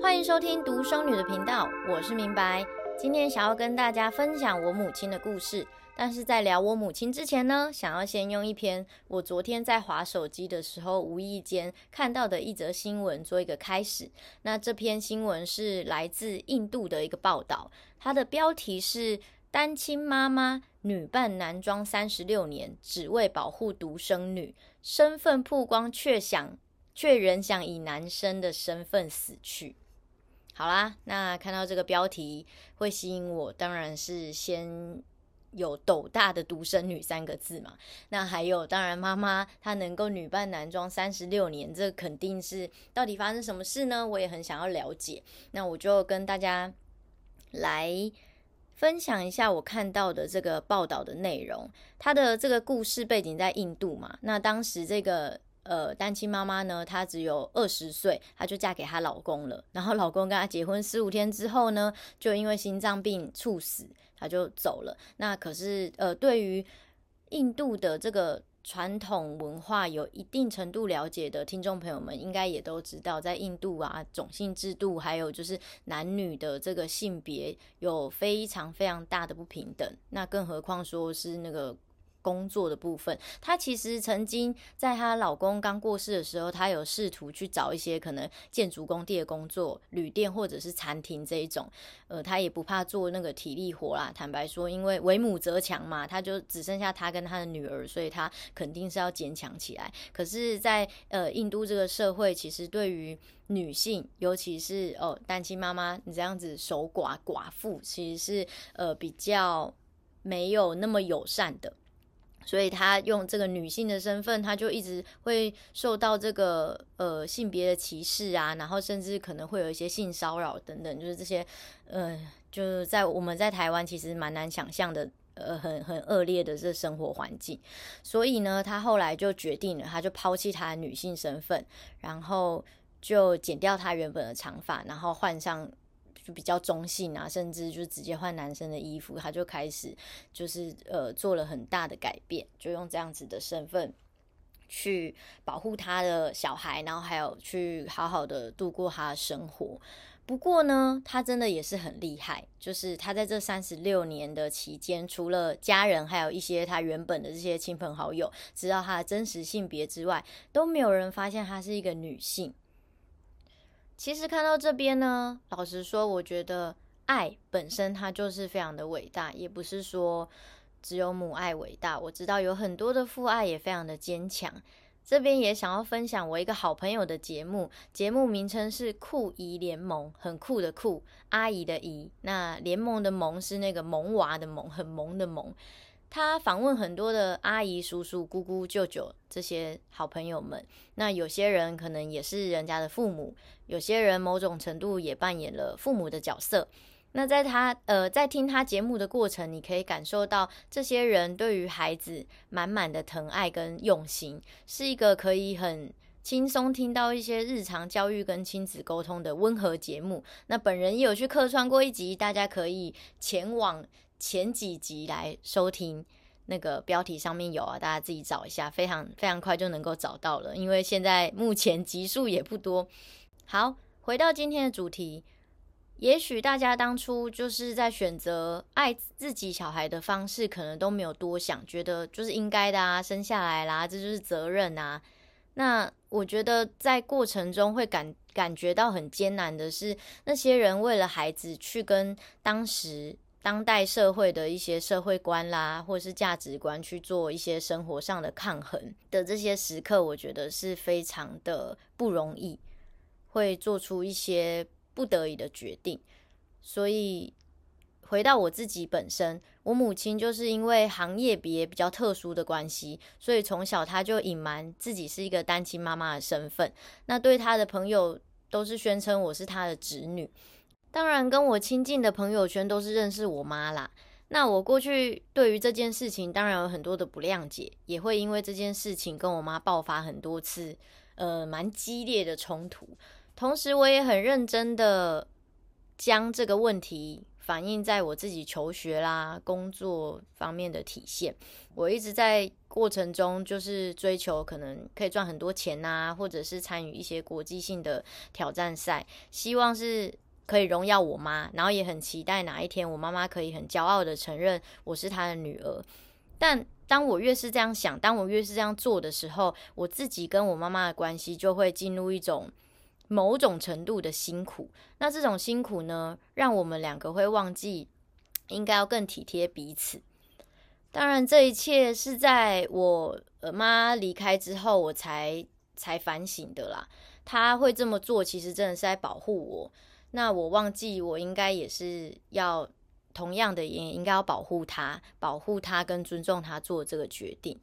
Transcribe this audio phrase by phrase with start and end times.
[0.00, 2.64] 欢迎收听独生女的频道，我是明白。
[2.96, 5.66] 今天想要跟大家分享我母亲的故事。
[5.98, 14.10] 但是在聊我母亲之前呢，想要先用一篇我昨天在滑手机的时候无意间看到的一则新闻做一个开始。
[14.42, 19.18] 那这篇新闻是来自印度的一个报道，它的标题是
[19.56, 26.58] “单亲妈妈女扮男装三十六年，只为保护独生女，身份曝光却想
[26.94, 29.74] 却仍想以男生的身份死去”。
[30.52, 35.02] 好啦，那看到这个标题会吸引我，当然是先。
[35.52, 37.78] 有斗大的独生女三个字嘛？
[38.10, 44.06] 那还有，当然妈妈她能够女扮男装三十六年，这肯定是到底发生什么事呢？
[44.06, 45.22] 我也很想要了解。
[45.52, 46.70] 那我就跟大家
[47.52, 47.90] 来
[48.76, 51.68] 分享一下我看到的这个报道的内容。
[51.98, 54.16] 他的这个故事背景在印度嘛？
[54.20, 55.40] 那当时这个。
[55.68, 59.64] 呃，单亲妈妈呢，她只有二十岁，她就嫁给她老公了。
[59.72, 63.84] 然后老公跟她结婚十五天之后呢，就因为心脏病猝死，
[64.16, 64.96] 她就走了。
[65.16, 66.64] 那可是呃，对于
[67.30, 79.88] 印度的这个传统文化有一定程度了解的听众朋友们，应该也都知道，在印度啊，种姓制度还有就是男女的这个性别有非常非常大的不平等。
[80.10, 81.76] 那更何况说是那个。
[82.26, 91.70] 工作的部分，她其实曾经在她老公刚过世的时候，她有试图去找一些可能建筑工地的工作、旅店或者是餐厅这一种，
[92.08, 94.10] 呃，她也不怕做那个体力活啦。
[94.12, 99.92] 坦白说，因为为母则强嘛，她就只剩下她跟她的女儿，所以她肯定是要坚强起来。
[100.12, 103.16] 可是在，呃印度这个社会，其实对于
[103.46, 109.72] 女性，尤其是哦单亲妈妈，你这样子守寡寡妇，其实是呃比较
[110.22, 111.72] 没有那么友善的。
[112.46, 121.44] 所以她用这个女性的身份，她就一直会受到这个呃性别的歧视啊，然后甚至可能会有一些性骚扰等等，就是这些
[121.88, 122.18] 呃，
[122.50, 127.60] 就是在我们在台湾其实蛮难想象的，呃，很很恶劣的这生活环境。
[128.02, 131.62] 所以呢，她后来就决定了，她就抛弃她的女性身份，
[132.00, 132.64] 然后
[133.02, 135.70] 就剪掉她原本的长发，然后换上。
[136.26, 139.96] 就比较中性啊，甚至就直接换男生的衣服，他就开始
[140.32, 143.94] 就是呃做了很大的改变，就用这样子的身份
[144.68, 149.80] 去保护他的小孩，然后还有去好好的度过他的生活。
[150.26, 162.52] 不过呢，他真的也是很厉害，就是他在这三十六年的期间，除了家人还有一些他原本的这些亲朋好友知道他的真实性别之外，都没有人发现他是一个女性。
[163.96, 166.76] 其实看到这边呢，老实说，我觉得
[167.06, 170.28] 爱本身它就是非常的伟大，也不是说
[170.82, 171.98] 只有母爱伟大。
[171.98, 174.52] 我知道有很多的父爱也非常的坚强。
[175.04, 185.54] 这边也想要分享我一个好朋友的节目，节目名称是酷姨联盟，很酷的酷，阿姨的姨，那联盟的萌是那个萌娃的萌，很萌的萌。
[186.08, 193.34] 他访问很多的阿姨、叔叔、姑姑、舅舅这些好朋友们，那有些人可能也是人家的父母，
[193.66, 196.66] 有些人某种程度也扮演了父母的角色。
[197.12, 205.92] 那在他呃在听他节目的过程，你可以感受到这些人对于孩子满满的疼爱跟用心，是一个可以很
[206.22, 210.22] 轻松听到一些日常教育跟亲子沟通的温和节目。
[210.46, 213.84] 那本人也有去客串过一集，大家可以前往。
[214.18, 216.04] 前几集来收听，
[216.46, 220.56] 那个标题上面有啊，大家自己找一下，非常非常快就能够找到了。
[220.56, 222.86] 因为现在目前集数也不多。
[223.44, 225.22] 好，回到今天的主题，
[225.98, 235.00] 也许大家当初就是在选择爱自己小孩的方式，可能都没有多想，觉得就是应该的啊，生下来啦，这就是责任啊。
[235.54, 243.16] 那我觉得在过程中会感感觉到很艰难的是，那些人为了孩子去跟当时。
[243.46, 252.58] 当代社会的一些社会观啦，或是价值观去做一些生活上的抗衡的这些时刻，我觉得是非常的不容易，
[253.28, 256.00] 会做出一些不得已的决定。
[256.60, 257.32] 所以
[258.00, 266.72] 回到我自己本身，我母亲就是因为行业别比较特殊的关系，所以从小她就隐瞒自己是一个单亲妈妈的身份。
[267.04, 268.18] 那对她的朋友
[268.50, 270.28] 都是宣称我是她的侄女。
[270.96, 273.90] 当然，跟我亲近的朋友圈都是认识我妈啦。
[274.28, 280.74] 那我过去对于这件事情，当然有很多的不谅解，也会因为这件事情跟我妈爆发很多次，
[281.16, 282.88] 呃，蛮激烈的冲突。
[283.34, 285.28] 同时，我也很认真的
[285.98, 291.36] 将这个问题反映在我自己求学啦、工作方面的体现。
[291.74, 298.02] 我一直在过程中就是追求可能可以赚很多钱呐，或者是参与一些国际性的
[298.32, 300.10] 挑战赛，希望是
[300.46, 305.84] 可以荣耀我妈，然后也很期待哪一天我妈妈可以很骄傲的承认我是她的女儿。
[306.38, 312.50] 但当我越是这样想，当我越是这样做的时候，我自己跟我妈妈的关系就会进入一种。
[313.08, 317.86] 某种程度的辛苦，那这种辛苦呢，让我们两个会忘记
[318.48, 320.02] 应该要更体贴彼此。
[320.90, 323.16] 当然，这一切是在我
[323.52, 325.46] 妈离开之后，我才
[325.76, 326.88] 才反省的啦。
[327.24, 329.72] 她会这么做，其实真的是在保护我。
[330.16, 332.66] 那我忘记，我应该也是要
[333.12, 337.60] 同样的，也应该要保护他，保护他跟尊重他做这个决定。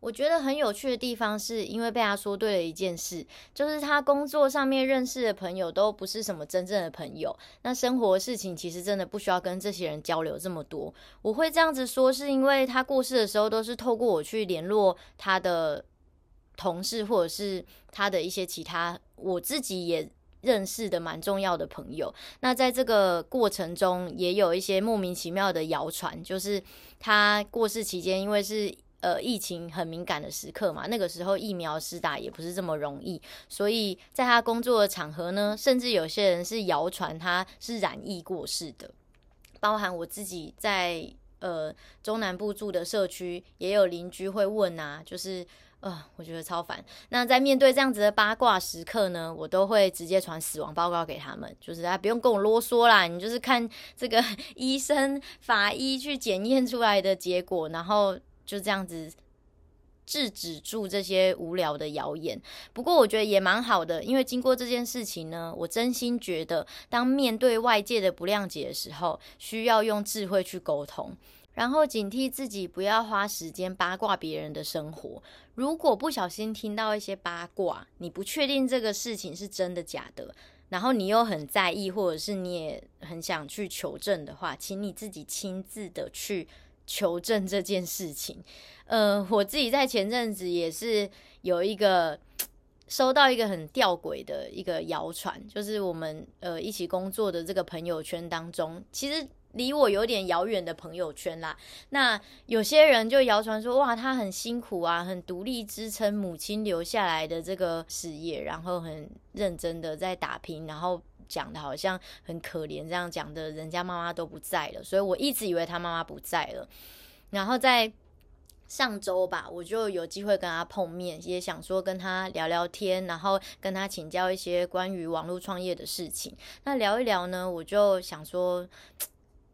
[0.00, 7.38] 我觉得很有趣的地方，是因为被他说对了一件事，就是他工作上面认识的朋友都不是什么真正的朋友。
[7.64, 10.94] 那生活事情其实真的不需要跟这些人交流这么多。
[11.20, 15.84] 我会这样子说，是因为他过世的时候都是透过我去联络他的
[16.56, 17.62] 同事，或者是
[17.92, 20.10] 他的一些其他我自己也
[20.42, 22.14] 认识的蛮重要的朋友。
[22.40, 26.62] 那在这个过程中，也有一些莫名其妙的谣传，就是
[26.98, 28.74] 他过世期间，因为是。
[29.02, 38.90] 呃，疫情很敏感的时刻嘛，那个时候疫苗施打也不是这么容易，所以在他工作的场合呢，甚至有些人是谣传他是染疫过世的，
[39.58, 41.10] 包含我自己在
[41.40, 45.46] 呃中南部住的社区，也有邻居会问啊，就是
[45.80, 46.84] 呃，我觉得超烦。
[47.08, 58.18] 那在面对这样子的八卦时刻呢，我都会直接传死亡报告给他们，就是啊不用跟我啰嗦啦，你就是看 这个医生法医去检验出来的结果，然后。
[58.46, 59.08] 就这样子
[60.10, 62.36] 制止住这些无聊的谣言。
[62.72, 71.16] 不过我觉得也蛮好的，因为经过这件事情呢，我真心觉得，当面对外界的不谅解的时候，需要用智慧去沟通，
[71.54, 75.22] 然后警惕自己不要花时间八卦别人的生活。
[75.54, 80.34] 如果不小心听到一些八卦，你不确定这个事情是真的假的，
[80.70, 86.48] 然后你又很在意，或者是你也很想去求证的话，请你自己亲自的去。
[86.90, 88.42] 求证这件事情，
[88.86, 91.08] 呃，我自己在前阵子也是
[91.42, 92.18] 有一个
[92.88, 101.56] 收到一个很吊诡的一个谣传，就是我们呃一起工作的这个朋友圈当中，其实离我有点遥远的朋友圈啦。
[101.90, 111.00] 那有些人就谣传说，哇，他很辛苦啊，很独立支撑母亲留下来的这个事业，然后很认真的在打拼，然后。
[111.30, 116.68] 讲的好像很可怜，这样讲的，人家妈妈都不在了，所以我一直以为他妈妈不在了。
[117.30, 117.90] 然后在
[118.66, 126.36] 上周吧，我就有机会跟他碰面，也想说跟他聊聊天，然后跟他请教一些关于网络创业的事情。
[126.64, 128.68] 那聊一聊呢，我就想说，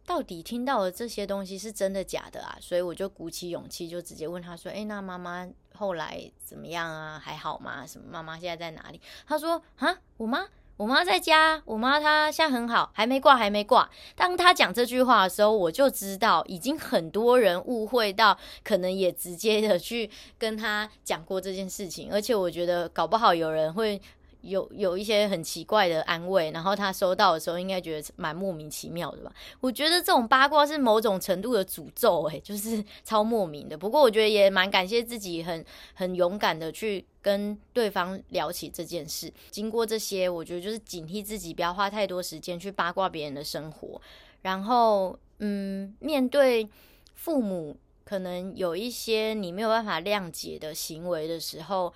[0.07, 2.57] 到底听到的这些东西是真的假的啊？
[2.61, 7.19] 所以我就鼓起勇气，就直接问他说：“诶，那妈妈后来怎么样啊？
[7.23, 7.87] 还好吗？
[7.87, 8.07] 什么？
[8.11, 10.47] 妈妈现在在哪里？”他说：“啊，我妈。”
[10.77, 13.89] 我妈在家，我妈她现在很好，还没挂，还没挂。
[14.15, 24.01] 当她讲这句话的时候，我就知道已经很多人误会到，可能也直接的去跟她讲过这件事情，而且我觉得搞不好有人会。
[24.43, 29.33] 有有一些很奇怪的安慰，然后他收到的时候应该觉得蛮莫名其妙的吧？
[29.61, 33.77] 我觉得这种八卦是某种程度的诅咒，欸， 就是超莫名的。
[33.77, 39.33] 不过我觉得也蛮感谢自己很很勇敢的去跟对方聊起这件事。
[39.51, 44.01] 经过这些，我觉得就是警惕自己不要花太多时间去八卦别人的生活。
[44.43, 46.69] 然后，嗯，面对
[47.15, 51.93] 父母可能有一些你没有办法谅解的行为的时候。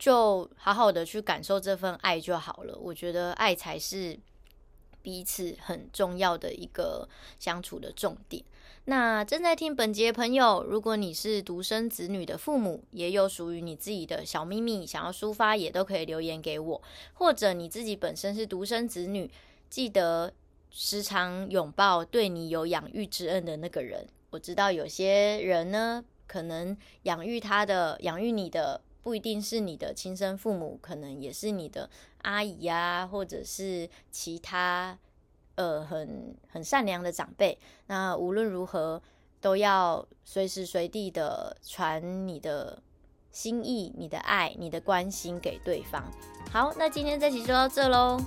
[0.00, 2.74] 就好好的去感受这份爱就好了。
[2.76, 4.18] 我觉得爱才是
[5.02, 7.06] 彼此很重要的一个
[7.38, 8.42] 相处的重点。
[8.86, 16.82] 那正在听本节朋友，如果你是独生子女的父母，也有属于你自己的小秘密想要抒发，也都可以留言给我。
[17.12, 19.30] 或者你自己本身是独生子女，
[19.68, 20.32] 记得
[20.70, 24.06] 时常拥抱对你有养育之恩的那个人。
[24.30, 28.80] 我知道有些人呢，可能养育他的、养育你的。
[29.02, 31.88] 不一定是你的亲生父母，可能也是你的
[32.22, 34.98] 阿姨、啊，或者是其他
[35.54, 37.58] 呃很很善良的长辈。
[37.86, 39.02] 那无论如何，
[39.40, 42.82] 都要随时随地的传你的
[43.30, 46.04] 心意、你的爱、你的关心给对方。
[46.52, 48.20] 好，那今天这期就到这喽。